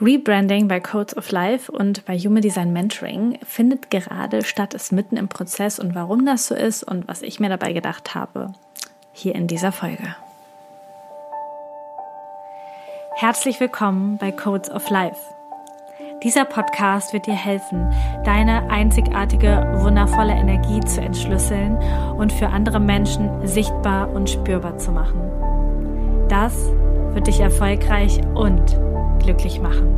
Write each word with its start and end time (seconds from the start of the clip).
Rebranding 0.00 0.68
bei 0.68 0.78
Codes 0.78 1.16
of 1.16 1.32
Life 1.32 1.72
und 1.72 2.04
bei 2.04 2.16
Human 2.16 2.40
Design 2.40 2.72
Mentoring 2.72 3.40
findet 3.44 3.90
gerade 3.90 4.44
statt, 4.44 4.72
ist 4.72 4.92
mitten 4.92 5.16
im 5.16 5.26
Prozess 5.26 5.80
und 5.80 5.96
warum 5.96 6.24
das 6.24 6.46
so 6.46 6.54
ist 6.54 6.84
und 6.84 7.08
was 7.08 7.22
ich 7.22 7.40
mir 7.40 7.48
dabei 7.48 7.72
gedacht 7.72 8.14
habe, 8.14 8.52
hier 9.12 9.34
in 9.34 9.48
dieser 9.48 9.72
Folge. 9.72 10.14
Herzlich 13.16 13.58
willkommen 13.58 14.18
bei 14.18 14.30
Codes 14.30 14.70
of 14.70 14.88
Life. 14.88 15.18
Dieser 16.22 16.44
Podcast 16.44 17.12
wird 17.12 17.26
dir 17.26 17.34
helfen, 17.34 17.92
deine 18.24 18.70
einzigartige, 18.70 19.80
wundervolle 19.80 20.32
Energie 20.32 20.78
zu 20.80 21.00
entschlüsseln 21.00 21.76
und 22.16 22.32
für 22.32 22.46
andere 22.46 22.78
Menschen 22.78 23.44
sichtbar 23.48 24.12
und 24.12 24.30
spürbar 24.30 24.78
zu 24.78 24.92
machen. 24.92 25.20
Das 26.28 26.54
wird 27.14 27.26
dich 27.26 27.40
erfolgreich 27.40 28.20
und 28.34 28.78
glücklich 29.18 29.60
machen. 29.60 29.96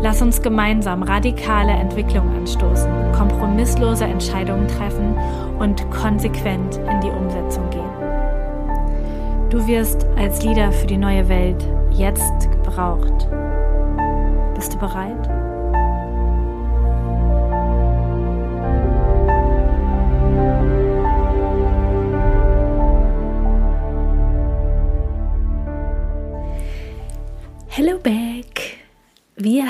Lass 0.00 0.20
uns 0.20 0.42
gemeinsam 0.42 1.02
radikale 1.02 1.72
Entwicklung 1.72 2.28
anstoßen, 2.36 2.90
kompromisslose 3.12 4.04
Entscheidungen 4.04 4.66
treffen 4.66 5.16
und 5.58 5.88
konsequent 5.90 6.76
in 6.76 7.00
die 7.00 7.10
Umsetzung 7.10 7.70
gehen. 7.70 7.82
Du 9.50 9.66
wirst 9.66 10.06
als 10.16 10.42
Leader 10.42 10.72
für 10.72 10.86
die 10.86 10.96
neue 10.96 11.28
Welt 11.28 11.62
jetzt 11.92 12.50
gebraucht. 12.50 13.28
Bist 14.54 14.74
du 14.74 14.78
bereit? 14.78 15.28
Hello 27.68 27.98
back! 27.98 28.21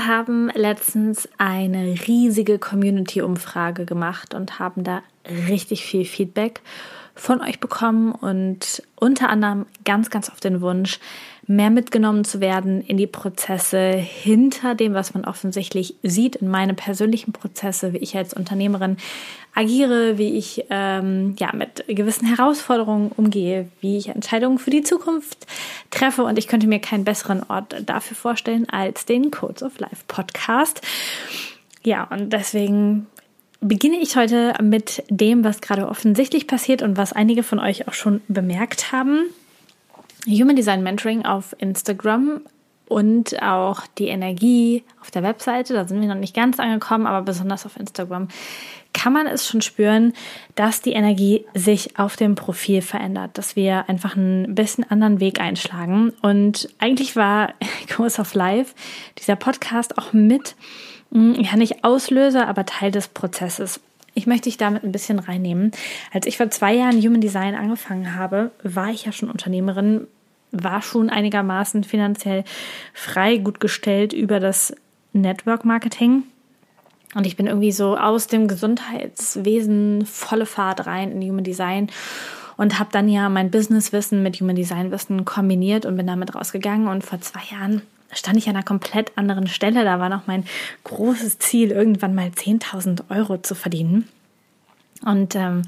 Wir 0.02 0.08
haben 0.08 0.50
letztens 0.56 1.28
eine 1.38 1.94
riesige 2.08 2.58
Community-Umfrage 2.58 3.84
gemacht 3.84 4.34
und 4.34 4.58
haben 4.58 4.82
da 4.82 5.00
richtig 5.48 5.84
viel 5.84 6.04
Feedback 6.04 6.60
von 7.14 7.40
euch 7.40 7.60
bekommen 7.60 8.12
und 8.12 8.82
unter 8.96 9.28
anderem 9.28 9.66
ganz, 9.84 10.10
ganz 10.10 10.28
auf 10.30 10.40
den 10.40 10.60
Wunsch, 10.60 10.98
mehr 11.46 11.70
mitgenommen 11.70 12.24
zu 12.24 12.40
werden 12.40 12.82
in 12.82 12.96
die 12.96 13.06
Prozesse 13.06 13.92
hinter 13.92 14.74
dem, 14.74 14.94
was 14.94 15.12
man 15.12 15.24
offensichtlich 15.24 15.96
sieht, 16.02 16.36
in 16.36 16.48
meine 16.48 16.74
persönlichen 16.74 17.32
Prozesse, 17.32 17.92
wie 17.92 17.98
ich 17.98 18.16
als 18.16 18.32
Unternehmerin 18.32 18.96
agiere, 19.54 20.18
wie 20.18 20.36
ich 20.38 20.64
ähm, 20.70 21.34
ja 21.38 21.50
mit 21.52 21.84
gewissen 21.88 22.26
Herausforderungen 22.26 23.10
umgehe, 23.16 23.68
wie 23.80 23.98
ich 23.98 24.08
Entscheidungen 24.08 24.58
für 24.58 24.70
die 24.70 24.82
Zukunft 24.82 25.46
treffe. 25.90 26.22
Und 26.22 26.38
ich 26.38 26.46
könnte 26.46 26.68
mir 26.68 26.78
keinen 26.78 27.04
besseren 27.04 27.42
Ort 27.48 27.74
dafür 27.84 28.16
vorstellen 28.16 28.68
als 28.70 29.04
den 29.04 29.30
Codes 29.30 29.62
of 29.62 29.78
Life 29.80 30.04
Podcast. 30.06 30.80
Ja, 31.84 32.04
und 32.04 32.32
deswegen 32.32 33.08
beginne 33.62 33.98
ich 33.98 34.16
heute 34.16 34.54
mit 34.62 35.04
dem, 35.08 35.44
was 35.44 35.60
gerade 35.60 35.88
offensichtlich 35.88 36.46
passiert 36.46 36.82
und 36.82 36.96
was 36.96 37.12
einige 37.12 37.42
von 37.42 37.58
euch 37.58 37.88
auch 37.88 37.94
schon 37.94 38.20
bemerkt 38.28 38.92
haben. 38.92 39.24
Human 40.26 40.56
Design 40.56 40.82
Mentoring 40.82 41.24
auf 41.24 41.54
Instagram 41.58 42.42
und 42.88 43.40
auch 43.42 43.86
die 43.98 44.08
Energie 44.08 44.84
auf 45.00 45.10
der 45.10 45.22
Webseite, 45.22 45.72
da 45.72 45.86
sind 45.86 46.00
wir 46.00 46.08
noch 46.08 46.14
nicht 46.14 46.34
ganz 46.34 46.60
angekommen, 46.60 47.06
aber 47.06 47.22
besonders 47.22 47.64
auf 47.64 47.78
Instagram 47.78 48.28
kann 48.92 49.12
man 49.12 49.26
es 49.26 49.48
schon 49.48 49.62
spüren, 49.62 50.12
dass 50.54 50.82
die 50.82 50.92
Energie 50.92 51.46
sich 51.54 51.98
auf 51.98 52.16
dem 52.16 52.34
Profil 52.34 52.82
verändert, 52.82 53.38
dass 53.38 53.56
wir 53.56 53.88
einfach 53.88 54.16
einen 54.16 54.54
bisschen 54.54 54.84
anderen 54.90 55.20
Weg 55.20 55.40
einschlagen. 55.40 56.12
Und 56.20 56.68
eigentlich 56.78 57.16
war 57.16 57.54
Course 57.94 58.20
of 58.20 58.34
Life, 58.34 58.74
dieser 59.18 59.36
Podcast 59.36 59.96
auch 59.96 60.12
mit, 60.12 60.54
ja 61.12 61.56
nicht 61.56 61.84
Auslöser, 61.84 62.48
aber 62.48 62.64
Teil 62.66 62.90
des 62.90 63.08
Prozesses. 63.08 63.80
Ich 64.14 64.26
möchte 64.26 64.44
dich 64.44 64.56
damit 64.56 64.82
ein 64.82 64.92
bisschen 64.92 65.18
reinnehmen. 65.18 65.72
Als 66.12 66.26
ich 66.26 66.36
vor 66.36 66.50
zwei 66.50 66.74
Jahren 66.74 67.00
Human 67.00 67.20
Design 67.20 67.54
angefangen 67.54 68.14
habe, 68.14 68.50
war 68.62 68.90
ich 68.90 69.06
ja 69.06 69.12
schon 69.12 69.30
Unternehmerin, 69.30 70.06
war 70.50 70.82
schon 70.82 71.08
einigermaßen 71.08 71.84
finanziell 71.84 72.44
frei, 72.92 73.38
gut 73.38 73.58
gestellt 73.60 74.12
über 74.12 74.38
das 74.38 74.74
Network 75.12 75.64
Marketing. 75.64 76.24
Und 77.14 77.26
ich 77.26 77.36
bin 77.36 77.46
irgendwie 77.46 77.72
so 77.72 77.96
aus 77.96 78.26
dem 78.26 78.48
Gesundheitswesen 78.48 80.06
volle 80.06 80.46
Fahrt 80.46 80.86
rein 80.86 81.12
in 81.12 81.28
Human 81.28 81.44
Design 81.44 81.90
und 82.56 82.78
habe 82.78 82.90
dann 82.92 83.08
ja 83.08 83.28
mein 83.28 83.50
Businesswissen 83.50 84.22
mit 84.22 84.40
Human 84.40 84.56
Design 84.56 84.90
Wissen 84.90 85.24
kombiniert 85.24 85.86
und 85.86 85.96
bin 85.96 86.06
damit 86.06 86.34
rausgegangen. 86.34 86.88
Und 86.88 87.04
vor 87.04 87.20
zwei 87.20 87.42
Jahren 87.50 87.82
stand 88.12 88.38
ich 88.38 88.48
an 88.48 88.56
einer 88.56 88.64
komplett 88.64 89.16
anderen 89.16 89.46
Stelle. 89.46 89.84
Da 89.84 89.98
war 89.98 90.08
noch 90.08 90.26
mein 90.26 90.44
großes 90.84 91.38
Ziel, 91.38 91.70
irgendwann 91.70 92.14
mal 92.14 92.28
10.000 92.28 93.10
Euro 93.10 93.38
zu 93.38 93.54
verdienen. 93.54 94.08
Und 95.04 95.34
ähm, 95.34 95.62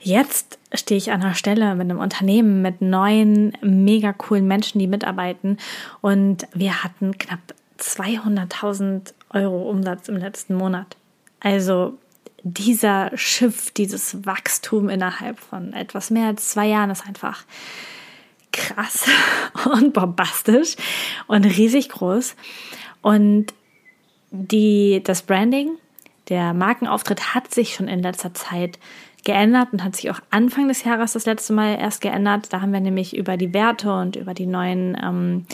jetzt 0.00 0.58
stehe 0.72 0.98
ich 0.98 1.12
an 1.12 1.22
einer 1.22 1.34
Stelle 1.34 1.74
mit 1.74 1.90
einem 1.90 1.98
Unternehmen 1.98 2.62
mit 2.62 2.80
neuen, 2.80 3.52
mega 3.60 4.12
coolen 4.12 4.46
Menschen, 4.46 4.78
die 4.78 4.86
mitarbeiten. 4.86 5.58
Und 6.00 6.46
wir 6.54 6.82
hatten 6.82 7.18
knapp 7.18 7.40
200.000 7.78 9.12
Euro 9.30 9.68
Umsatz 9.68 10.08
im 10.08 10.16
letzten 10.16 10.54
Monat. 10.54 10.96
Also 11.40 11.98
dieser 12.42 13.10
Schiff, 13.16 13.70
dieses 13.72 14.24
Wachstum 14.26 14.88
innerhalb 14.88 15.38
von 15.38 15.72
etwas 15.72 16.10
mehr 16.10 16.26
als 16.26 16.50
zwei 16.50 16.66
Jahren 16.66 16.90
ist 16.90 17.06
einfach 17.06 17.44
krass 18.62 19.06
und 19.72 19.92
bombastisch 19.92 20.76
und 21.26 21.44
riesig 21.44 21.88
groß. 21.88 22.36
Und 23.00 23.52
die, 24.30 25.02
das 25.04 25.22
Branding, 25.22 25.72
der 26.28 26.54
Markenauftritt 26.54 27.34
hat 27.34 27.52
sich 27.52 27.74
schon 27.74 27.88
in 27.88 28.02
letzter 28.02 28.32
Zeit 28.32 28.78
geändert 29.24 29.68
und 29.72 29.84
hat 29.84 29.96
sich 29.96 30.10
auch 30.10 30.20
Anfang 30.30 30.68
des 30.68 30.84
Jahres 30.84 31.12
das 31.12 31.26
letzte 31.26 31.52
Mal 31.52 31.78
erst 31.78 32.00
geändert. 32.00 32.52
Da 32.52 32.60
haben 32.60 32.72
wir 32.72 32.80
nämlich 32.80 33.16
über 33.16 33.36
die 33.36 33.52
Werte 33.54 33.92
und 33.92 34.16
über 34.16 34.34
die 34.34 34.46
neuen, 34.46 34.96
ähm, 35.00 35.46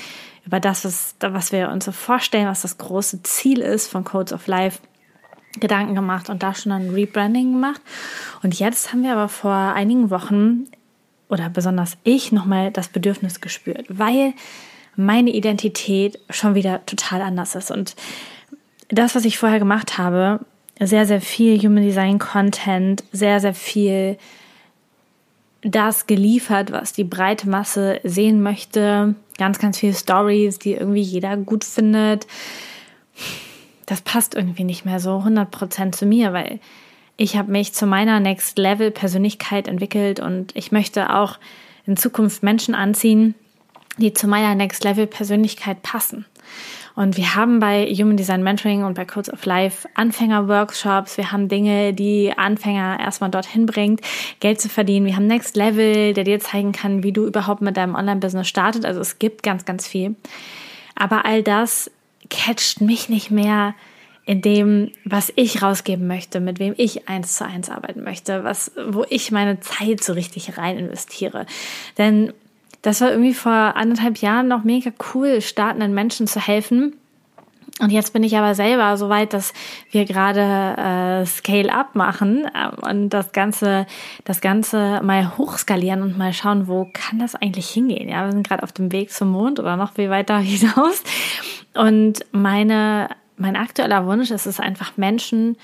über 0.47 0.61
das, 0.61 0.85
was, 0.85 1.17
was 1.21 1.53
wir 1.53 1.69
uns 1.71 1.85
so 1.85 1.93
vorstellen, 1.93 2.47
was 2.47 2.63
das 2.63 2.79
große 2.79 3.23
Ziel 3.25 3.61
ist 3.61 3.91
von 3.91 4.05
Codes 4.05 4.33
of 4.33 4.47
Life, 4.47 4.81
Gedanken 5.61 5.95
gemacht 5.95 6.31
und 6.31 6.43
da 6.43 6.55
schon 6.55 6.73
ein 6.73 6.91
Rebranding 6.91 7.53
gemacht. 7.53 7.81
Und 8.43 8.59
jetzt 8.59 8.93
haben 8.93 9.03
wir 9.03 9.13
aber 9.13 9.29
vor 9.29 9.53
einigen 9.53 10.11
Wochen 10.11 10.67
oder 11.29 11.49
besonders 11.49 11.97
ich 12.05 12.33
nochmal 12.33 12.71
das 12.71 12.89
Bedürfnis 12.89 13.41
gespürt, 13.41 13.87
weil 13.89 14.35
meine 14.97 15.31
Identität 15.31 16.19
schon 16.31 16.55
wieder 16.55 16.85
total 16.87 17.23
anders 17.23 17.55
ist. 17.55 17.71
Und 17.71 17.95
das, 18.89 19.15
was 19.15 19.25
ich 19.25 19.39
vorher 19.39 19.59
gemacht 19.59 19.99
habe, 19.99 20.41
sehr, 20.81 21.07
sehr 21.07 21.21
viel 21.21 21.59
Human 21.59 21.85
Design 21.85 22.19
Content, 22.19 23.05
sehr, 23.13 23.41
sehr 23.41 23.55
viel 23.55 24.17
das 25.63 26.07
geliefert, 26.07 26.73
was 26.73 26.93
die 26.93 27.05
breite 27.05 27.49
Masse 27.49 28.01
sehen 28.05 28.43
möchte. 28.43 29.15
Ganz, 29.39 29.59
ganz 29.59 29.79
viele 29.79 29.95
Stories, 29.95 30.59
die 30.59 30.75
irgendwie 30.75 31.03
jeder 31.03 31.37
gut 31.37 31.65
findet. 31.65 32.27
Das 33.87 34.01
passt 34.01 34.35
irgendwie 34.35 34.65
nicht 34.65 34.85
mehr 34.85 35.01
so 35.01 35.19
100% 35.19 35.93
zu 35.93 36.07
mir, 36.07 36.33
weil 36.33 36.61
ich 37.19 37.37
habe 37.37 37.51
mich 37.51 37.75
zu 37.75 37.85
meiner 37.85 38.21
Next 38.21 38.57
Level 38.59 38.91
Persönlichkeit 38.93 39.69
entwickelt 39.69 40.21
und 40.21 40.57
ich 40.57 40.73
möchte 40.73 41.15
auch 41.15 41.39
in 41.85 41.97
Zukunft 41.97 42.45
Menschen 42.45 42.75
anziehen, 42.75 43.35
die 43.99 44.15
zu 44.15 44.29
meiner 44.29 44.55
Next 44.55 44.85
Level 44.85 45.09
Persönlichkeit 45.09 45.83
passen. 45.83 46.25
Und 46.95 47.17
wir 47.17 47.35
haben 47.35 47.59
bei 47.59 47.87
Human 47.87 48.17
Design 48.17 48.43
Mentoring 48.43 48.85
und 48.85 48.95
bei 48.95 49.05
Codes 49.05 49.33
of 49.33 49.45
Life 49.45 49.89
Anfänger-Workshops. 49.95 51.17
Wir 51.17 51.33
haben 51.33 51.49
Dinge, 51.49 51.93
die 51.93 52.33
Anfänger 52.37 52.99
erstmal 53.01 53.31
dorthin 53.31 53.67
bringt, 53.67 54.01
Geld 54.39 54.61
zu 54.61 54.69
verdienen. 54.69 55.07
Wir 55.07 55.17
haben 55.17 55.27
Next 55.27 55.57
Level, 55.57 56.15
der 56.15 56.23
dir 56.23 56.39
zeigen 56.39 56.71
kann, 56.71 57.03
wie 57.03 57.13
du 57.13 57.27
überhaupt 57.27 57.63
mit 57.63 57.77
deinem 57.77 57.97
Online-Business 57.97 58.47
startet. 58.47 58.85
Also 58.85 59.01
es 59.01 59.19
gibt 59.19 59.43
ganz, 59.43 59.65
ganz 59.65 59.89
viel. 59.89 60.15
Aber 60.95 61.25
all 61.25 61.43
das 61.43 61.91
catcht 62.31 62.81
mich 62.81 63.09
nicht 63.09 63.31
mehr 63.31 63.75
in 64.29 64.43
dem, 64.43 64.91
was 65.07 65.33
ich 65.37 65.63
rausgeben 65.63 66.07
möchte, 66.07 66.39
mit 66.41 66.59
wem 66.59 66.75
ich 66.77 67.09
eins 67.09 67.39
zu 67.39 67.47
eins 67.47 67.71
arbeiten 67.71 68.05
möchte, 68.05 68.45
was, 68.45 68.71
wo 68.87 69.07
ich 69.09 69.33
meine 69.33 69.59
Zeit 69.61 70.05
so 70.05 70.13
richtig 70.13 70.59
rein 70.59 70.77
investiere. 70.77 71.47
Denn 71.97 72.35
das 72.83 73.01
war 73.01 73.11
irgendwie 73.11 73.33
vor 73.33 73.51
anderthalb 73.51 74.19
Jahren 74.19 74.47
noch 74.47 74.65
mega 74.65 74.91
cool, 75.15 75.41
startenden 75.41 75.95
Menschen 75.95 76.27
zu 76.27 76.47
helfen. 76.47 76.93
Und 77.81 77.89
jetzt 77.89 78.13
bin 78.13 78.23
ich 78.23 78.37
aber 78.37 78.55
selber 78.55 78.99
so 78.99 79.09
weit, 79.09 79.33
dass 79.33 79.55
wir 79.93 80.05
gerade 80.05 81.23
äh, 81.23 81.25
Scale-up 81.25 81.95
machen 81.95 82.45
äh, 82.45 82.91
und 82.91 83.09
das 83.09 83.33
Ganze, 83.33 83.87
das 84.25 84.43
Ganze 84.43 85.01
mal 85.03 85.39
hochskalieren 85.39 86.03
und 86.03 86.19
mal 86.19 86.35
schauen, 86.35 86.69
wo 86.69 86.87
kann 86.93 87.19
das 87.19 87.35
eigentlich 87.35 87.71
hingehen. 87.71 88.11
Ja, 88.11 88.27
wir 88.27 88.33
sind 88.33 88.47
gerade 88.47 88.63
auf 88.63 88.73
dem 88.73 88.93
Weg 88.93 89.11
zum 89.11 89.31
Mond 89.31 89.59
oder 89.59 89.77
noch 89.79 89.95
viel 89.95 90.11
weiter 90.11 90.39
hinaus. 90.39 91.03
Und 91.73 92.27
meine 92.33 93.09
mein 93.39 93.57
aktueller 93.57 94.07
Wunsch 94.07 94.31
ist 94.31 94.47
es 94.47 94.61
einfach, 94.61 94.97
Menschen 94.97 95.57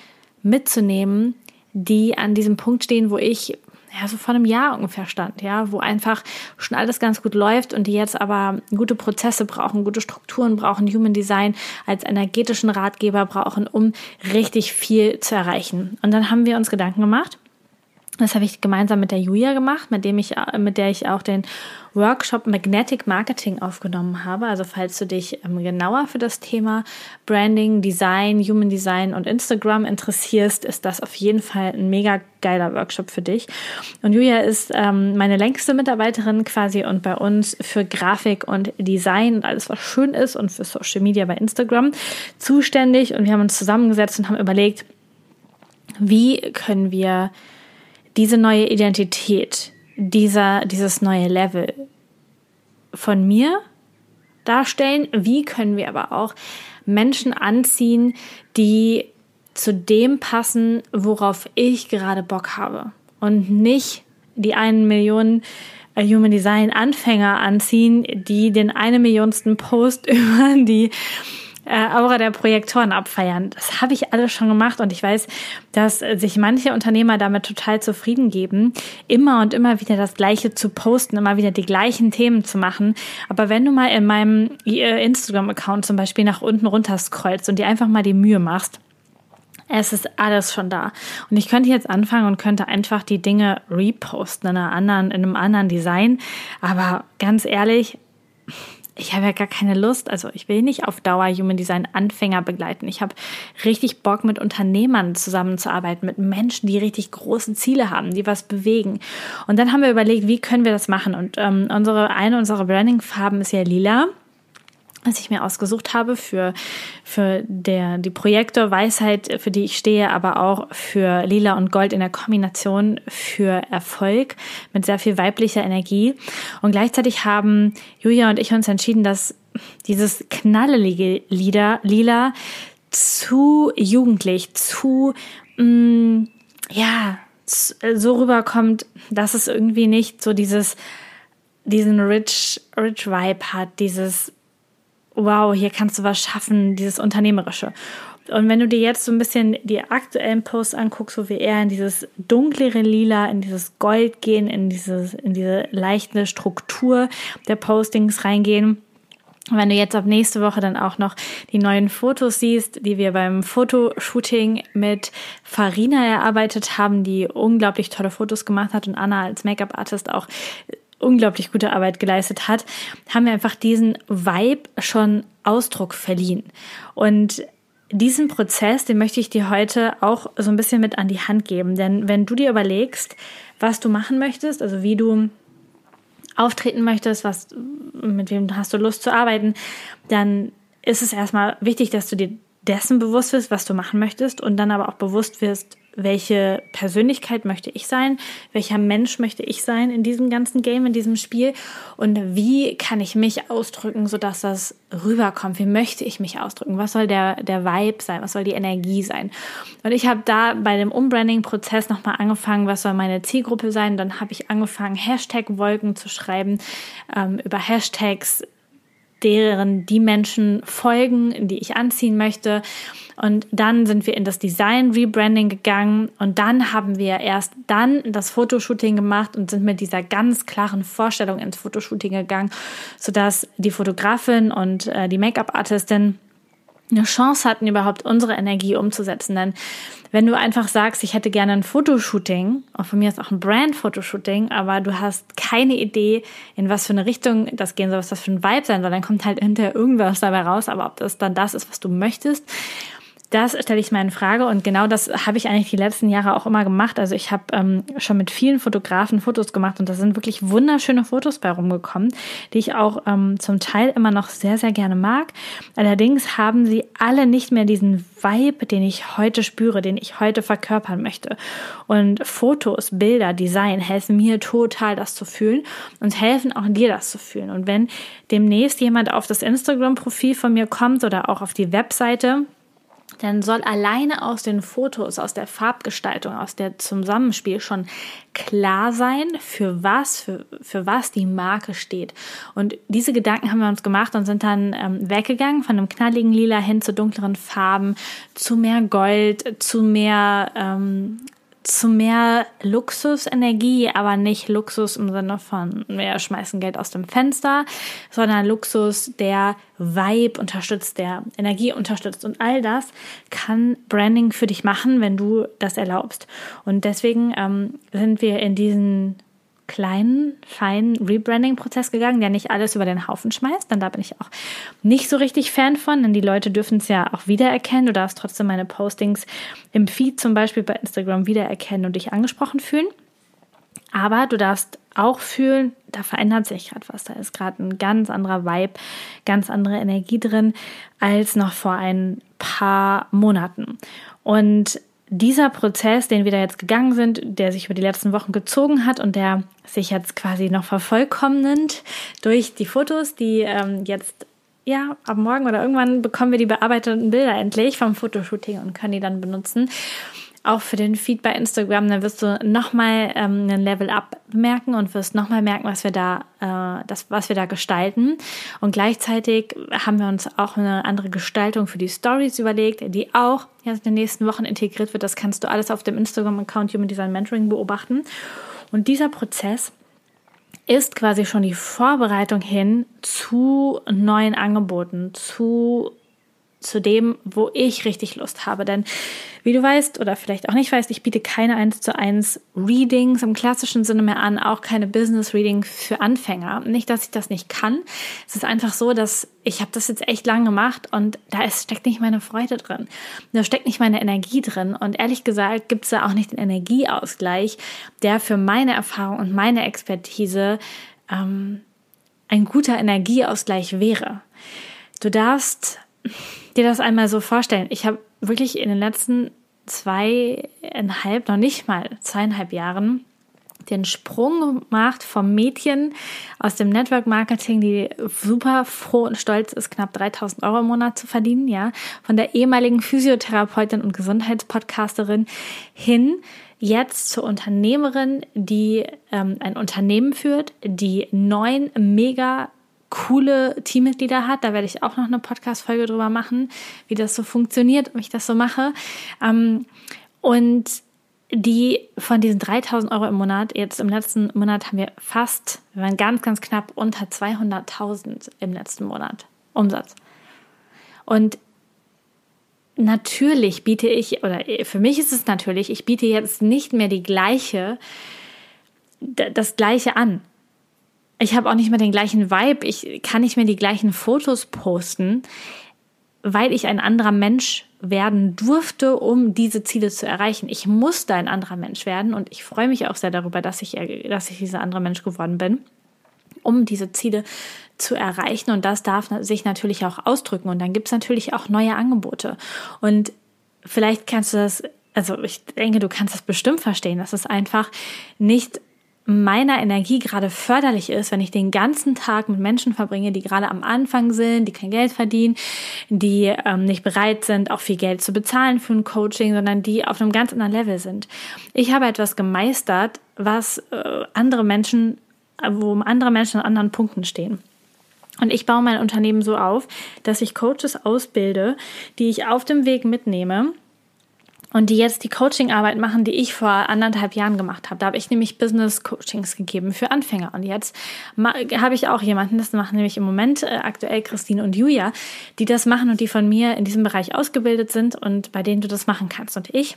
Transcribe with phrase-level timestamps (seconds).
[0.42, 1.34] mitzunehmen,
[1.72, 3.58] die an diesem Punkt stehen, wo ich
[4.00, 6.24] ja, so vor einem Jahr ungefähr stand, ja, wo einfach
[6.56, 10.92] schon alles ganz gut läuft und die jetzt aber gute Prozesse brauchen, gute Strukturen brauchen,
[10.92, 11.54] Human Design
[11.86, 13.92] als energetischen Ratgeber brauchen, um
[14.32, 15.96] richtig viel zu erreichen.
[16.02, 17.38] Und dann haben wir uns Gedanken gemacht,
[18.18, 21.22] das habe ich gemeinsam mit der Julia gemacht, mit dem ich, mit der ich auch
[21.22, 21.42] den
[21.94, 24.46] Workshop Magnetic Marketing aufgenommen habe.
[24.46, 26.84] Also falls du dich ähm, genauer für das Thema
[27.26, 32.74] Branding, Design, Human Design und Instagram interessierst, ist das auf jeden Fall ein mega geiler
[32.74, 33.46] Workshop für dich.
[34.02, 39.36] Und Julia ist ähm, meine längste Mitarbeiterin quasi und bei uns für Grafik und Design
[39.36, 41.92] und alles, was schön ist und für Social Media bei Instagram
[42.38, 43.14] zuständig.
[43.14, 44.84] Und wir haben uns zusammengesetzt und haben überlegt,
[45.98, 47.30] wie können wir
[48.16, 51.72] diese neue Identität, dieser, dieses neue Level
[52.92, 53.60] von mir
[54.44, 55.08] darstellen?
[55.12, 56.34] Wie können wir aber auch
[56.86, 58.14] Menschen anziehen,
[58.56, 59.06] die
[59.54, 64.02] zu dem passen, worauf ich gerade Bock habe und nicht
[64.36, 65.42] die einen Millionen
[65.94, 70.90] äh, Human Design Anfänger anziehen, die den eine Millionsten Post über die
[71.64, 73.50] äh, Aura der Projektoren abfeiern.
[73.50, 75.26] Das habe ich alles schon gemacht und ich weiß,
[75.72, 78.72] dass sich manche Unternehmer damit total zufrieden geben,
[79.08, 82.94] immer und immer wieder das Gleiche zu posten, immer wieder die gleichen Themen zu machen.
[83.28, 87.58] Aber wenn du mal in meinem äh, Instagram-Account zum Beispiel nach unten runter scrollst und
[87.58, 88.80] dir einfach mal die Mühe machst,
[89.68, 90.92] es ist alles schon da.
[91.30, 95.22] Und ich könnte jetzt anfangen und könnte einfach die Dinge reposten in, einer anderen, in
[95.24, 96.18] einem anderen Design.
[96.60, 97.98] Aber ganz ehrlich,
[98.96, 102.42] ich habe ja gar keine Lust, also ich will nicht auf Dauer Human Design Anfänger
[102.42, 102.86] begleiten.
[102.86, 103.14] Ich habe
[103.64, 109.00] richtig Bock, mit Unternehmern zusammenzuarbeiten, mit Menschen, die richtig große Ziele haben, die was bewegen.
[109.46, 111.14] Und dann haben wir überlegt, wie können wir das machen?
[111.14, 114.08] Und ähm, unsere eine unserer Branding-Farben ist ja lila
[115.04, 116.54] was ich mir ausgesucht habe für,
[117.04, 121.92] für der, die Projektor Weisheit, für die ich stehe, aber auch für Lila und Gold
[121.92, 124.36] in der Kombination für Erfolg
[124.72, 126.14] mit sehr viel weiblicher Energie.
[126.62, 129.34] Und gleichzeitig haben Julia und ich uns entschieden, dass
[129.86, 132.32] dieses knallelige Lieder, Lila
[132.90, 135.14] zu jugendlich, zu,
[135.56, 136.28] mh, mm,
[136.70, 140.76] ja, so rüberkommt, dass es irgendwie nicht so dieses,
[141.64, 144.32] diesen rich, rich Vibe hat, dieses
[145.14, 147.72] wow, hier kannst du was schaffen, dieses Unternehmerische.
[148.30, 151.60] Und wenn du dir jetzt so ein bisschen die aktuellen Posts anguckst, wo wir eher
[151.62, 157.10] in dieses dunklere Lila, in dieses Gold gehen, in, dieses, in diese leichte Struktur
[157.48, 158.80] der Postings reingehen,
[159.50, 161.14] wenn du jetzt ab nächste Woche dann auch noch
[161.52, 165.12] die neuen Fotos siehst, die wir beim Fotoshooting mit
[165.42, 170.28] Farina erarbeitet haben, die unglaublich tolle Fotos gemacht hat und Anna als Make-up-Artist auch
[171.04, 172.64] unglaublich gute Arbeit geleistet hat,
[173.12, 176.44] haben wir einfach diesen Vibe schon Ausdruck verliehen.
[176.94, 177.44] Und
[177.90, 181.44] diesen Prozess, den möchte ich dir heute auch so ein bisschen mit an die Hand
[181.44, 181.76] geben.
[181.76, 183.14] Denn wenn du dir überlegst,
[183.60, 185.28] was du machen möchtest, also wie du
[186.36, 187.48] auftreten möchtest, was,
[187.92, 189.54] mit wem hast du Lust zu arbeiten,
[190.08, 190.52] dann
[190.82, 192.30] ist es erstmal wichtig, dass du dir
[192.62, 197.44] dessen bewusst wirst, was du machen möchtest und dann aber auch bewusst wirst, welche Persönlichkeit
[197.44, 198.18] möchte ich sein,
[198.52, 201.52] welcher Mensch möchte ich sein in diesem ganzen Game, in diesem Spiel?
[201.96, 206.92] Und wie kann ich mich ausdrücken, sodass das rüberkommt, wie möchte ich mich ausdrücken, was
[206.92, 209.30] soll der, der Vibe sein, was soll die Energie sein.
[209.82, 214.20] Und ich habe da bei dem Umbranding-Prozess nochmal angefangen, was soll meine Zielgruppe sein, dann
[214.20, 216.58] habe ich angefangen, Hashtag-Wolken zu schreiben,
[217.14, 218.44] ähm, über Hashtags
[219.24, 222.62] deren die Menschen folgen, die ich anziehen möchte.
[223.16, 228.02] Und dann sind wir in das Design Rebranding gegangen und dann haben wir erst dann
[228.04, 232.50] das Fotoshooting gemacht und sind mit dieser ganz klaren Vorstellung ins Fotoshooting gegangen,
[232.98, 236.18] sodass die Fotografin und äh, die Make-up-Artistin
[236.96, 239.34] eine Chance hatten, überhaupt unsere Energie umzusetzen.
[239.34, 239.54] Denn
[240.14, 243.40] wenn du einfach sagst, ich hätte gerne ein Fotoshooting, und von mir ist auch ein
[243.40, 246.22] Brand-Fotoshooting, aber du hast keine Idee,
[246.54, 248.92] in was für eine Richtung das gehen soll, was das für ein Vibe sein soll,
[248.92, 251.88] dann kommt halt hinterher irgendwas dabei raus, aber ob das dann das ist, was du
[251.88, 252.48] möchtest,
[253.34, 256.36] das stelle ich mal in Frage und genau das habe ich eigentlich die letzten Jahre
[256.36, 257.00] auch immer gemacht.
[257.00, 261.04] Also ich habe ähm, schon mit vielen Fotografen Fotos gemacht und da sind wirklich wunderschöne
[261.04, 262.14] Fotos bei rumgekommen,
[262.52, 265.32] die ich auch ähm, zum Teil immer noch sehr, sehr gerne mag.
[265.74, 270.42] Allerdings haben sie alle nicht mehr diesen Vibe, den ich heute spüre, den ich heute
[270.42, 271.36] verkörpern möchte.
[271.88, 275.64] Und Fotos, Bilder, Design helfen mir total, das zu fühlen
[275.98, 277.50] und helfen auch dir, das zu fühlen.
[277.50, 277.88] Und wenn
[278.30, 282.44] demnächst jemand auf das Instagram-Profil von mir kommt oder auch auf die Webseite,
[283.18, 287.86] dann soll alleine aus den Fotos, aus der Farbgestaltung, aus der Zusammenspiel schon
[288.32, 292.14] klar sein, für was, für, für was die Marke steht.
[292.54, 296.32] Und diese Gedanken haben wir uns gemacht und sind dann ähm, weggegangen von einem knalligen
[296.32, 297.94] Lila hin zu dunkleren Farben,
[298.34, 301.20] zu mehr Gold, zu mehr ähm,
[301.64, 307.64] zu mehr Luxusenergie, aber nicht Luxus im Sinne von wir schmeißen Geld aus dem Fenster,
[308.10, 312.88] sondern Luxus, der Vibe unterstützt, der Energie unterstützt und all das
[313.30, 316.26] kann Branding für dich machen, wenn du das erlaubst.
[316.64, 319.16] Und deswegen ähm, sind wir in diesen
[319.66, 323.70] kleinen, feinen Rebranding-Prozess gegangen, der nicht alles über den Haufen schmeißt.
[323.70, 324.30] Dann da bin ich auch
[324.82, 327.86] nicht so richtig Fan von, denn die Leute dürfen es ja auch wiedererkennen.
[327.86, 329.26] Du darfst trotzdem meine Postings
[329.72, 332.86] im Feed zum Beispiel bei Instagram wiedererkennen und dich angesprochen fühlen.
[333.92, 337.04] Aber du darfst auch fühlen, da verändert sich gerade was.
[337.04, 338.74] Da ist gerade ein ganz anderer Vibe,
[339.24, 340.52] ganz andere Energie drin
[341.00, 343.78] als noch vor ein paar Monaten.
[344.24, 348.32] Und dieser Prozess, den wir da jetzt gegangen sind, der sich über die letzten Wochen
[348.32, 351.82] gezogen hat und der sich jetzt quasi noch vervollkommnend
[352.22, 354.26] durch die Fotos, die ähm, jetzt
[354.66, 358.92] ja, ab morgen oder irgendwann bekommen wir die bearbeiteten Bilder endlich vom Fotoshooting und können
[358.92, 359.68] die dann benutzen
[360.44, 364.74] auch für den Feed bei Instagram, dann wirst du nochmal ähm, einen Level Up merken
[364.74, 368.18] und wirst nochmal merken, was wir da, äh, das, was wir da gestalten.
[368.60, 373.46] Und gleichzeitig haben wir uns auch eine andere Gestaltung für die Stories überlegt, die auch
[373.64, 375.02] jetzt in den nächsten Wochen integriert wird.
[375.02, 378.04] Das kannst du alles auf dem Instagram-Account Human Design Mentoring beobachten.
[378.70, 379.72] Und dieser Prozess
[380.66, 385.92] ist quasi schon die Vorbereitung hin zu neuen Angeboten, zu
[386.64, 388.64] zu dem, wo ich richtig Lust habe.
[388.64, 388.84] Denn
[389.42, 393.22] wie du weißt oder vielleicht auch nicht weißt, ich biete keine 1 zu 1 Readings
[393.22, 396.60] im klassischen Sinne mehr an, auch keine Business Reading für Anfänger.
[396.60, 397.80] Nicht, dass ich das nicht kann.
[398.26, 401.64] Es ist einfach so, dass ich habe das jetzt echt lang gemacht und da ist,
[401.64, 402.88] steckt nicht meine Freude drin.
[403.32, 404.74] Da steckt nicht meine Energie drin.
[404.74, 407.58] Und ehrlich gesagt gibt es da auch nicht den Energieausgleich,
[408.02, 410.58] der für meine Erfahrung und meine Expertise
[411.10, 411.60] ähm,
[412.28, 414.22] ein guter Energieausgleich wäre.
[415.00, 415.78] Du darfst
[416.56, 417.66] dir das einmal so vorstellen.
[417.70, 419.30] Ich habe wirklich in den letzten
[419.66, 423.04] zweieinhalb, noch nicht mal zweieinhalb Jahren
[423.70, 425.94] den Sprung gemacht vom Mädchen
[426.38, 430.98] aus dem Network Marketing, die super froh und stolz ist, knapp 3000 Euro im Monat
[430.98, 435.26] zu verdienen, ja, von der ehemaligen Physiotherapeutin und Gesundheitspodcasterin
[435.72, 436.16] hin
[436.58, 442.50] jetzt zur Unternehmerin, die ähm, ein Unternehmen führt, die neun mega
[442.94, 444.44] coole Teammitglieder hat.
[444.44, 446.50] Da werde ich auch noch eine Podcast-Folge drüber machen,
[446.86, 448.72] wie das so funktioniert, wie ich das so mache.
[449.20, 449.66] Ähm,
[450.20, 450.70] und
[451.32, 455.82] die von diesen 3000 Euro im Monat, jetzt im letzten Monat haben wir fast, wir
[455.82, 459.96] waren ganz, ganz knapp unter 200.000 im letzten Monat Umsatz.
[461.04, 461.38] Und
[462.76, 467.02] natürlich biete ich, oder für mich ist es natürlich, ich biete jetzt nicht mehr die
[467.02, 467.78] gleiche,
[469.00, 470.20] das gleiche an
[471.24, 474.46] ich habe auch nicht mehr den gleichen Vibe, ich kann nicht mehr die gleichen Fotos
[474.46, 475.22] posten,
[476.22, 480.48] weil ich ein anderer Mensch werden durfte, um diese Ziele zu erreichen.
[480.48, 483.72] Ich musste ein anderer Mensch werden und ich freue mich auch sehr darüber, dass ich,
[484.08, 485.58] dass ich dieser andere Mensch geworden bin,
[486.42, 487.24] um diese Ziele
[487.76, 488.52] zu erreichen.
[488.52, 490.48] Und das darf sich natürlich auch ausdrücken.
[490.48, 492.36] Und dann gibt es natürlich auch neue Angebote.
[492.80, 493.12] Und
[493.64, 494.62] vielleicht kannst du das,
[494.94, 497.70] also ich denke, du kannst das bestimmt verstehen, dass es einfach
[498.18, 498.60] nicht
[499.06, 503.50] meiner Energie gerade förderlich ist, wenn ich den ganzen Tag mit Menschen verbringe, die gerade
[503.50, 505.36] am Anfang sind, die kein Geld verdienen,
[505.90, 509.84] die ähm, nicht bereit sind, auch viel Geld zu bezahlen für ein Coaching, sondern die
[509.84, 511.06] auf einem ganz anderen Level sind.
[511.52, 514.98] Ich habe etwas gemeistert, was äh, andere Menschen,
[515.46, 517.40] wo andere Menschen an anderen Punkten stehen.
[518.20, 519.66] Und ich baue mein Unternehmen so auf,
[520.04, 521.56] dass ich Coaches ausbilde,
[521.98, 523.52] die ich auf dem Weg mitnehme
[524.54, 527.80] und die jetzt die Coaching-Arbeit machen, die ich vor anderthalb Jahren gemacht habe.
[527.80, 530.30] Da habe ich nämlich Business-Coachings gegeben für Anfänger.
[530.32, 530.76] Und jetzt
[531.18, 534.92] habe ich auch jemanden, das machen nämlich im Moment äh, aktuell Christine und Julia,
[535.40, 538.60] die das machen und die von mir in diesem Bereich ausgebildet sind und bei denen
[538.60, 539.36] du das machen kannst.
[539.36, 539.76] Und ich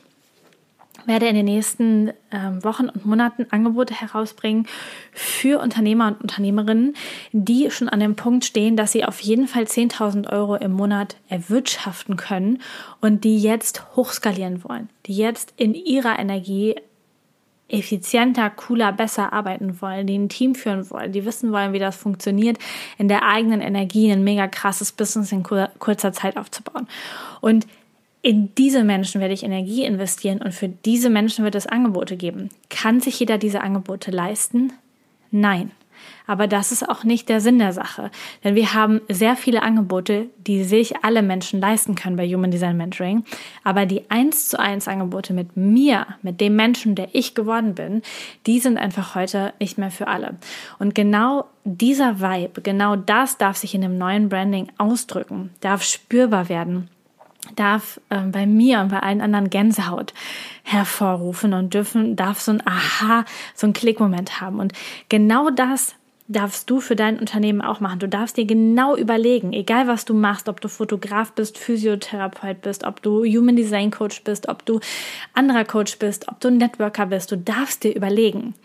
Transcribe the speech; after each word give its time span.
werde 1.05 1.27
in 1.27 1.35
den 1.35 1.45
nächsten 1.45 2.11
ähm, 2.31 2.63
Wochen 2.63 2.89
und 2.89 3.05
Monaten 3.05 3.45
Angebote 3.51 3.93
herausbringen 3.93 4.67
für 5.13 5.59
Unternehmer 5.59 6.07
und 6.07 6.21
Unternehmerinnen, 6.21 6.95
die 7.31 7.69
schon 7.71 7.89
an 7.89 7.99
dem 7.99 8.15
Punkt 8.15 8.45
stehen, 8.45 8.75
dass 8.75 8.91
sie 8.91 9.05
auf 9.05 9.19
jeden 9.19 9.47
Fall 9.47 9.63
10.000 9.63 10.31
Euro 10.31 10.55
im 10.55 10.71
Monat 10.71 11.17
erwirtschaften 11.29 12.17
können 12.17 12.61
und 13.01 13.23
die 13.23 13.39
jetzt 13.39 13.95
hochskalieren 13.95 14.63
wollen, 14.63 14.89
die 15.05 15.15
jetzt 15.15 15.53
in 15.57 15.73
ihrer 15.73 16.19
Energie 16.19 16.75
effizienter, 17.69 18.49
cooler, 18.49 18.93
besser 18.93 19.33
arbeiten 19.33 19.81
wollen, 19.81 20.07
die 20.07 20.17
ein 20.17 20.29
Team 20.29 20.55
führen 20.55 20.89
wollen, 20.89 21.11
die 21.11 21.25
wissen 21.25 21.51
wollen, 21.51 21.73
wie 21.73 21.79
das 21.79 21.97
funktioniert, 21.97 22.57
in 22.97 23.07
der 23.07 23.23
eigenen 23.23 23.61
Energie 23.61 24.11
ein 24.11 24.23
mega 24.23 24.47
krasses 24.47 24.91
Business 24.91 25.31
in 25.31 25.43
kurzer 25.43 26.13
Zeit 26.13 26.37
aufzubauen. 26.37 26.87
Und 27.41 27.67
in 28.27 28.53
diese 28.55 28.83
Menschen 28.83 29.21
werde 29.21 29.33
ich 29.33 29.43
Energie 29.43 29.85
investieren 29.85 30.41
und 30.41 30.53
für 30.53 30.67
diese 30.67 31.09
Menschen 31.09 31.45
wird 31.45 31.55
es 31.55 31.65
Angebote 31.65 32.17
geben. 32.17 32.49
Kann 32.69 32.99
sich 32.99 33.21
jeder 33.21 33.37
diese 33.37 33.61
Angebote 33.61 34.11
leisten? 34.11 34.73
Nein. 35.31 35.71
Aber 36.27 36.45
das 36.45 36.73
ist 36.73 36.87
auch 36.87 37.05
nicht 37.05 37.29
der 37.29 37.39
Sinn 37.39 37.57
der 37.57 37.71
Sache. 37.71 38.11
Denn 38.43 38.53
wir 38.53 38.73
haben 38.73 38.99
sehr 39.07 39.37
viele 39.37 39.63
Angebote, 39.63 40.25
die 40.45 40.65
sich 40.65 41.05
alle 41.05 41.21
Menschen 41.21 41.61
leisten 41.61 41.95
können 41.95 42.17
bei 42.17 42.27
Human 42.27 42.51
Design 42.51 42.75
Mentoring. 42.75 43.23
Aber 43.63 43.85
die 43.85 44.03
eins 44.09 44.49
zu 44.49 44.59
eins 44.59 44.89
Angebote 44.89 45.31
mit 45.31 45.55
mir, 45.55 46.05
mit 46.21 46.41
dem 46.41 46.57
Menschen, 46.57 46.95
der 46.95 47.07
ich 47.13 47.33
geworden 47.33 47.75
bin, 47.75 48.01
die 48.45 48.59
sind 48.59 48.77
einfach 48.77 49.15
heute 49.15 49.53
nicht 49.61 49.77
mehr 49.77 49.89
für 49.89 50.09
alle. 50.09 50.35
Und 50.79 50.95
genau 50.95 51.45
dieser 51.63 52.19
Vibe, 52.19 52.61
genau 52.61 52.97
das 52.97 53.37
darf 53.37 53.55
sich 53.55 53.73
in 53.73 53.81
dem 53.81 53.97
neuen 53.97 54.27
Branding 54.27 54.67
ausdrücken, 54.77 55.51
darf 55.61 55.81
spürbar 55.81 56.49
werden 56.49 56.89
darf 57.55 57.99
äh, 58.09 58.21
bei 58.21 58.45
mir 58.45 58.79
und 58.79 58.89
bei 58.89 58.99
allen 58.99 59.21
anderen 59.21 59.49
Gänsehaut 59.49 60.13
hervorrufen 60.63 61.53
und 61.53 61.73
dürfen, 61.73 62.15
darf 62.15 62.39
so 62.39 62.51
ein 62.51 62.65
Aha, 62.65 63.25
so 63.55 63.67
ein 63.67 63.73
Klickmoment 63.73 64.41
haben. 64.41 64.59
Und 64.59 64.73
genau 65.09 65.49
das 65.49 65.95
darfst 66.27 66.69
du 66.69 66.81
für 66.81 66.95
dein 66.95 67.19
Unternehmen 67.19 67.61
auch 67.61 67.79
machen. 67.79 67.99
Du 67.99 68.07
darfst 68.07 68.37
dir 68.37 68.45
genau 68.45 68.95
überlegen, 68.95 69.53
egal 69.53 69.87
was 69.87 70.05
du 70.05 70.13
machst, 70.13 70.49
ob 70.49 70.59
du 70.59 70.67
Fotograf 70.67 71.31
bist, 71.31 71.57
Physiotherapeut 71.57 72.61
bist, 72.61 72.83
ob 72.83 73.01
du 73.01 73.23
Human 73.23 73.55
Design 73.55 73.91
Coach 73.91 74.23
bist, 74.23 74.49
ob 74.49 74.65
du 74.65 74.79
anderer 75.33 75.63
Coach 75.63 75.97
bist, 75.99 76.27
ob 76.27 76.39
du 76.39 76.51
Networker 76.51 77.05
bist, 77.05 77.31
du 77.31 77.37
darfst 77.37 77.83
dir 77.83 77.95
überlegen, 77.95 78.55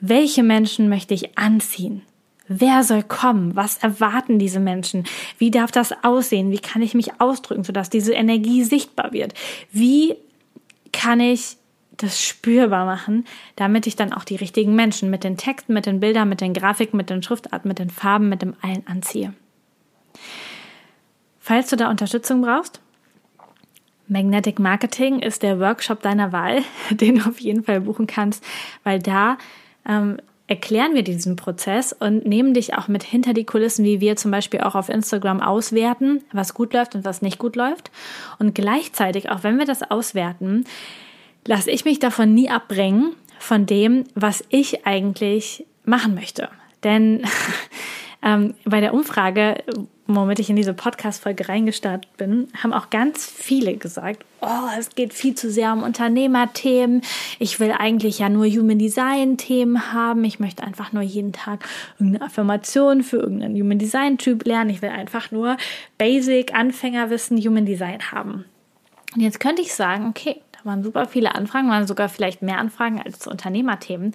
welche 0.00 0.42
Menschen 0.42 0.88
möchte 0.88 1.14
ich 1.14 1.38
anziehen? 1.38 2.02
Wer 2.48 2.84
soll 2.84 3.02
kommen? 3.02 3.56
Was 3.56 3.78
erwarten 3.78 4.38
diese 4.38 4.60
Menschen? 4.60 5.04
Wie 5.38 5.50
darf 5.50 5.72
das 5.72 5.92
aussehen? 6.04 6.50
Wie 6.50 6.58
kann 6.58 6.82
ich 6.82 6.94
mich 6.94 7.20
ausdrücken, 7.20 7.64
sodass 7.64 7.90
diese 7.90 8.14
Energie 8.14 8.62
sichtbar 8.62 9.12
wird? 9.12 9.34
Wie 9.72 10.14
kann 10.92 11.20
ich 11.20 11.56
das 11.96 12.22
spürbar 12.22 12.84
machen, 12.84 13.24
damit 13.56 13.86
ich 13.86 13.96
dann 13.96 14.12
auch 14.12 14.24
die 14.24 14.36
richtigen 14.36 14.74
Menschen 14.74 15.10
mit 15.10 15.24
den 15.24 15.36
Texten, 15.36 15.72
mit 15.72 15.86
den 15.86 16.00
Bildern, 16.00 16.28
mit 16.28 16.40
den 16.40 16.52
Grafiken, 16.52 16.96
mit 16.96 17.10
den 17.10 17.22
Schriftarten, 17.22 17.68
mit 17.68 17.78
den 17.78 17.90
Farben, 17.90 18.28
mit 18.28 18.42
dem 18.42 18.54
allen 18.60 18.86
anziehe. 18.86 19.32
Falls 21.40 21.70
du 21.70 21.76
da 21.76 21.90
Unterstützung 21.90 22.42
brauchst, 22.42 22.80
Magnetic 24.08 24.58
Marketing 24.58 25.18
ist 25.20 25.42
der 25.42 25.58
Workshop 25.58 26.02
deiner 26.02 26.32
Wahl, 26.32 26.62
den 26.90 27.16
du 27.16 27.28
auf 27.28 27.40
jeden 27.40 27.64
Fall 27.64 27.80
buchen 27.80 28.06
kannst, 28.06 28.44
weil 28.84 29.00
da 29.00 29.38
ähm, 29.88 30.18
erklären 30.48 30.94
wir 30.94 31.02
diesen 31.02 31.36
Prozess 31.36 31.92
und 31.92 32.24
nehmen 32.24 32.54
dich 32.54 32.74
auch 32.74 32.88
mit 32.88 33.02
hinter 33.02 33.34
die 33.34 33.44
Kulissen, 33.44 33.84
wie 33.84 34.00
wir 34.00 34.16
zum 34.16 34.30
Beispiel 34.30 34.60
auch 34.60 34.74
auf 34.74 34.88
Instagram 34.88 35.40
auswerten, 35.40 36.22
was 36.32 36.54
gut 36.54 36.72
läuft 36.72 36.94
und 36.94 37.04
was 37.04 37.22
nicht 37.22 37.38
gut 37.38 37.56
läuft. 37.56 37.90
Und 38.38 38.54
gleichzeitig, 38.54 39.30
auch 39.30 39.42
wenn 39.42 39.58
wir 39.58 39.66
das 39.66 39.82
auswerten, 39.90 40.64
lasse 41.46 41.70
ich 41.70 41.84
mich 41.84 41.98
davon 41.98 42.32
nie 42.34 42.48
abbringen, 42.48 43.14
von 43.38 43.66
dem, 43.66 44.04
was 44.14 44.44
ich 44.48 44.86
eigentlich 44.86 45.66
machen 45.84 46.14
möchte. 46.14 46.48
Denn 46.84 47.22
ähm, 48.22 48.54
bei 48.64 48.80
der 48.80 48.94
Umfrage, 48.94 49.62
womit 50.06 50.38
ich 50.38 50.50
in 50.50 50.56
diese 50.56 50.74
Podcast-Folge 50.74 51.48
reingestartet 51.48 52.16
bin, 52.16 52.48
haben 52.62 52.72
auch 52.72 52.90
ganz 52.90 53.26
viele 53.26 53.76
gesagt, 53.76 54.24
oh, 54.40 54.68
es 54.78 54.90
geht 54.94 55.12
viel 55.12 55.34
zu 55.34 55.50
sehr 55.50 55.72
um 55.72 55.82
Unternehmerthemen. 55.82 57.02
Ich 57.38 57.58
will 57.60 57.72
eigentlich 57.72 58.18
ja 58.18 58.28
nur 58.28 58.46
Human 58.46 58.78
Design-Themen 58.78 59.92
haben. 59.92 60.24
Ich 60.24 60.38
möchte 60.38 60.62
einfach 60.62 60.92
nur 60.92 61.02
jeden 61.02 61.32
Tag 61.32 61.64
irgendeine 61.98 62.24
Affirmation 62.24 63.02
für 63.02 63.16
irgendeinen 63.16 63.60
Human 63.60 63.78
Design-Typ 63.78 64.46
lernen. 64.46 64.70
Ich 64.70 64.82
will 64.82 64.90
einfach 64.90 65.30
nur 65.30 65.56
Basic 65.98 66.54
Anfängerwissen 66.54 67.38
Human 67.38 67.66
Design 67.66 68.12
haben. 68.12 68.44
Und 69.14 69.22
jetzt 69.22 69.40
könnte 69.40 69.62
ich 69.62 69.74
sagen, 69.74 70.08
okay, 70.08 70.42
waren 70.66 70.82
super 70.82 71.06
viele 71.06 71.34
Anfragen, 71.34 71.70
waren 71.70 71.86
sogar 71.86 72.08
vielleicht 72.08 72.42
mehr 72.42 72.58
Anfragen 72.58 73.00
als 73.00 73.20
zu 73.20 73.30
Unternehmerthemen. 73.30 74.08
Und 74.08 74.14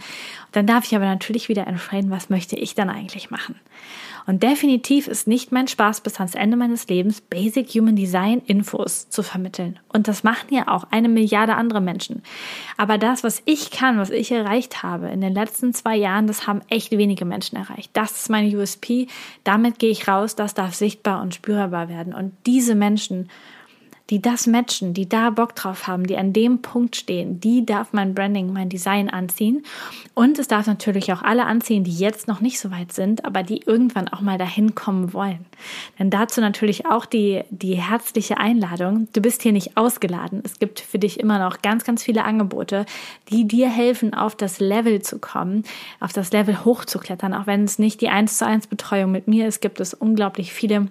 dann 0.52 0.68
darf 0.68 0.86
ich 0.86 0.96
aber 0.96 1.06
natürlich 1.06 1.50
wieder 1.50 1.66
entscheiden, 1.66 2.12
was 2.12 2.30
möchte 2.30 2.56
ich 2.56 2.76
dann 2.76 2.90
eigentlich 2.90 3.32
machen. 3.32 3.56
Und 4.28 4.44
definitiv 4.44 5.08
ist 5.08 5.28
nicht 5.28 5.52
mein 5.52 5.68
Spaß 5.68 6.02
bis 6.02 6.18
ans 6.18 6.36
Ende 6.36 6.58
meines 6.58 6.88
Lebens, 6.88 7.22
Basic 7.22 7.70
Human 7.70 7.96
Design 7.96 8.42
Infos 8.46 9.10
zu 9.10 9.24
vermitteln. 9.24 9.80
Und 9.90 10.08
das 10.08 10.24
machen 10.24 10.54
ja 10.54 10.68
auch 10.68 10.86
eine 10.92 11.10
Milliarde 11.10 11.56
andere 11.56 11.82
Menschen. 11.82 12.24
Aber 12.78 12.98
das, 12.98 13.24
was 13.24 13.42
ich 13.46 13.72
kann, 13.72 13.98
was 13.98 14.10
ich 14.10 14.32
erreicht 14.32 14.84
habe 14.84 15.10
in 15.10 15.22
den 15.22 15.34
letzten 15.34 15.74
zwei 15.74 15.96
Jahren, 15.96 16.28
das 16.28 16.48
haben 16.48 16.62
echt 16.70 16.92
wenige 16.92 17.26
Menschen 17.26 17.58
erreicht. 17.58 17.92
Das 17.94 18.12
ist 18.12 18.30
meine 18.30 18.56
USP. 18.58 19.08
Damit 19.44 19.80
gehe 19.80 19.92
ich 19.92 20.08
raus. 20.08 20.36
Das 20.36 20.54
darf 20.54 20.74
sichtbar 20.74 21.22
und 21.22 21.34
spürbar 21.36 21.90
werden. 21.90 22.14
Und 22.14 22.34
diese 22.46 22.76
Menschen 22.76 23.30
die 24.12 24.22
das 24.22 24.46
matchen, 24.46 24.94
die 24.94 25.08
da 25.08 25.30
Bock 25.30 25.56
drauf 25.56 25.88
haben, 25.88 26.06
die 26.06 26.18
an 26.18 26.34
dem 26.34 26.62
Punkt 26.62 26.98
stehen, 26.98 27.40
die 27.40 27.66
darf 27.66 27.94
mein 27.94 28.14
Branding, 28.14 28.52
mein 28.52 28.68
Design 28.68 29.10
anziehen. 29.10 29.64
Und 30.14 30.38
es 30.38 30.50
darf 30.50 30.68
natürlich 30.68 31.14
auch 31.14 31.22
alle 31.22 31.46
anziehen, 31.46 31.86
die 31.86 31.96
jetzt 31.96 32.28
noch 32.28 32.42
nicht 32.42 32.60
so 32.60 32.72
weit 32.72 32.92
sind, 32.92 33.24
aber 33.24 33.42
die 33.42 33.62
irgendwann 33.66 34.10
auch 34.10 34.20
mal 34.20 34.38
dahin 34.38 34.76
kommen 34.76 35.14
wollen. 35.14 35.46
Denn 35.98 36.10
dazu 36.10 36.42
natürlich 36.42 36.86
auch 36.86 37.06
die, 37.06 37.44
die 37.52 37.76
herzliche 37.76 38.38
Einladung. 38.38 39.08
Du 39.14 39.22
bist 39.22 39.44
hier 39.44 39.54
nicht 39.54 39.78
ausgeladen. 39.78 40.42
Es 40.44 40.60
gibt 40.60 40.82
für 40.82 41.00
dich 41.00 41.18
immer 41.18 41.40
noch 41.40 41.62
ganz, 41.62 41.86
ganz 41.86 42.04
viele 42.04 42.26
Angebote, 42.26 42.86
die 43.30 43.48
dir 43.48 43.70
helfen, 43.70 44.14
auf 44.14 44.36
das 44.36 44.60
Level 44.60 45.02
zu 45.02 45.20
kommen, 45.20 45.64
auf 46.02 46.12
das 46.12 46.34
Level 46.34 46.66
hochzuklettern. 46.66 47.34
Auch 47.34 47.48
wenn 47.48 47.64
es 47.64 47.80
nicht 47.80 48.02
die 48.02 48.10
1 48.10 48.38
zu 48.38 48.46
1 48.46 48.68
Betreuung 48.68 49.12
mit 49.12 49.30
mir 49.30 49.48
ist, 49.48 49.62
gibt 49.62 49.80
es 49.80 49.94
unglaublich 49.94 50.52
viele 50.52 50.90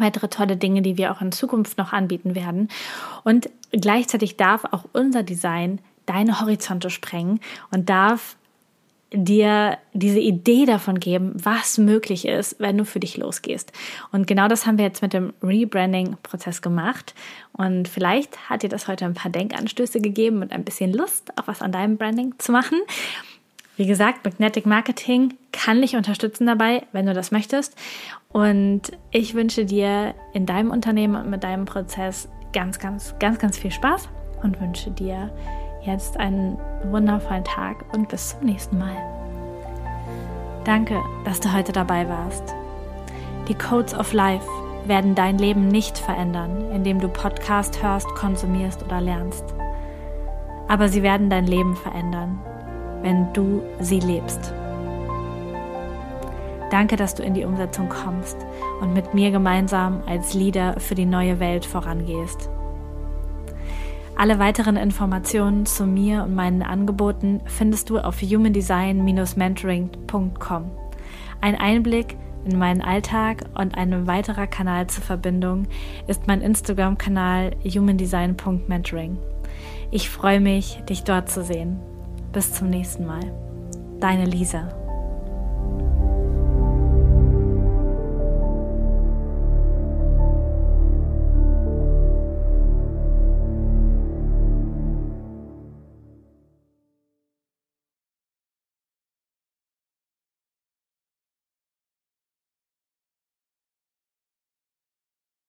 weitere 0.00 0.28
tolle 0.28 0.56
Dinge, 0.56 0.82
die 0.82 0.96
wir 0.96 1.12
auch 1.12 1.20
in 1.20 1.32
Zukunft 1.32 1.78
noch 1.78 1.92
anbieten 1.92 2.34
werden. 2.34 2.68
Und 3.24 3.50
gleichzeitig 3.72 4.36
darf 4.36 4.64
auch 4.64 4.84
unser 4.92 5.22
Design 5.22 5.80
deine 6.06 6.40
Horizonte 6.40 6.90
sprengen 6.90 7.40
und 7.70 7.88
darf 7.90 8.36
dir 9.12 9.78
diese 9.92 10.18
Idee 10.18 10.66
davon 10.66 10.98
geben, 10.98 11.32
was 11.36 11.78
möglich 11.78 12.26
ist, 12.26 12.56
wenn 12.58 12.76
du 12.76 12.84
für 12.84 12.98
dich 12.98 13.16
losgehst. 13.16 13.72
Und 14.10 14.26
genau 14.26 14.48
das 14.48 14.66
haben 14.66 14.78
wir 14.78 14.84
jetzt 14.84 15.00
mit 15.00 15.12
dem 15.12 15.32
Rebranding-Prozess 15.42 16.60
gemacht. 16.60 17.14
Und 17.52 17.88
vielleicht 17.88 18.50
hat 18.50 18.62
dir 18.62 18.68
das 18.68 18.88
heute 18.88 19.04
ein 19.04 19.14
paar 19.14 19.30
Denkanstöße 19.30 20.00
gegeben 20.00 20.42
und 20.42 20.52
ein 20.52 20.64
bisschen 20.64 20.92
Lust, 20.92 21.32
auch 21.38 21.46
was 21.46 21.62
an 21.62 21.72
deinem 21.72 21.96
Branding 21.96 22.34
zu 22.38 22.50
machen. 22.50 22.78
Wie 23.76 23.86
gesagt, 23.86 24.24
Magnetic 24.24 24.64
Marketing 24.64 25.34
kann 25.52 25.82
dich 25.82 25.96
unterstützen 25.96 26.46
dabei, 26.46 26.86
wenn 26.92 27.04
du 27.04 27.12
das 27.12 27.30
möchtest. 27.30 27.76
Und 28.30 28.92
ich 29.10 29.34
wünsche 29.34 29.66
dir 29.66 30.14
in 30.32 30.46
deinem 30.46 30.70
Unternehmen 30.70 31.14
und 31.16 31.28
mit 31.28 31.44
deinem 31.44 31.66
Prozess 31.66 32.28
ganz, 32.54 32.78
ganz, 32.78 33.14
ganz, 33.18 33.38
ganz 33.38 33.58
viel 33.58 33.70
Spaß 33.70 34.08
und 34.42 34.58
wünsche 34.62 34.90
dir 34.90 35.30
jetzt 35.84 36.16
einen 36.16 36.58
wundervollen 36.84 37.44
Tag 37.44 37.84
und 37.94 38.08
bis 38.08 38.30
zum 38.30 38.46
nächsten 38.46 38.78
Mal. 38.78 38.96
Danke, 40.64 41.00
dass 41.26 41.40
du 41.40 41.52
heute 41.52 41.72
dabei 41.72 42.08
warst. 42.08 42.54
Die 43.46 43.54
Codes 43.54 43.94
of 43.94 44.12
Life 44.14 44.46
werden 44.86 45.14
dein 45.14 45.36
Leben 45.36 45.68
nicht 45.68 45.98
verändern, 45.98 46.70
indem 46.72 46.98
du 46.98 47.08
Podcast 47.08 47.82
hörst, 47.82 48.08
konsumierst 48.14 48.82
oder 48.82 49.02
lernst. 49.02 49.44
Aber 50.66 50.88
sie 50.88 51.02
werden 51.02 51.30
dein 51.30 51.46
Leben 51.46 51.76
verändern, 51.76 52.40
wenn 53.06 53.32
du 53.32 53.62
sie 53.78 54.00
lebst. 54.00 54.52
Danke, 56.72 56.96
dass 56.96 57.14
du 57.14 57.22
in 57.22 57.34
die 57.34 57.44
Umsetzung 57.44 57.88
kommst 57.88 58.36
und 58.80 58.94
mit 58.94 59.14
mir 59.14 59.30
gemeinsam 59.30 60.02
als 60.06 60.34
Leader 60.34 60.80
für 60.80 60.96
die 60.96 61.06
neue 61.06 61.38
Welt 61.38 61.64
vorangehst. 61.64 62.50
Alle 64.16 64.40
weiteren 64.40 64.76
Informationen 64.76 65.66
zu 65.66 65.86
mir 65.86 66.24
und 66.24 66.34
meinen 66.34 66.64
Angeboten 66.64 67.42
findest 67.44 67.90
du 67.90 68.00
auf 68.00 68.20
humandesign-mentoring.com. 68.20 70.70
Ein 71.40 71.54
Einblick 71.54 72.16
in 72.44 72.58
meinen 72.58 72.82
Alltag 72.82 73.44
und 73.54 73.78
ein 73.78 74.08
weiterer 74.08 74.48
Kanal 74.48 74.88
zur 74.88 75.04
Verbindung 75.04 75.68
ist 76.08 76.26
mein 76.26 76.40
Instagram-Kanal 76.40 77.52
humandesign.mentoring. 77.64 79.16
Ich 79.92 80.10
freue 80.10 80.40
mich, 80.40 80.82
dich 80.88 81.04
dort 81.04 81.30
zu 81.30 81.44
sehen. 81.44 81.78
Bis 82.36 82.52
zum 82.52 82.68
nächsten 82.68 83.06
Mal. 83.06 83.32
Deine 83.98 84.26
Lisa. 84.26 84.68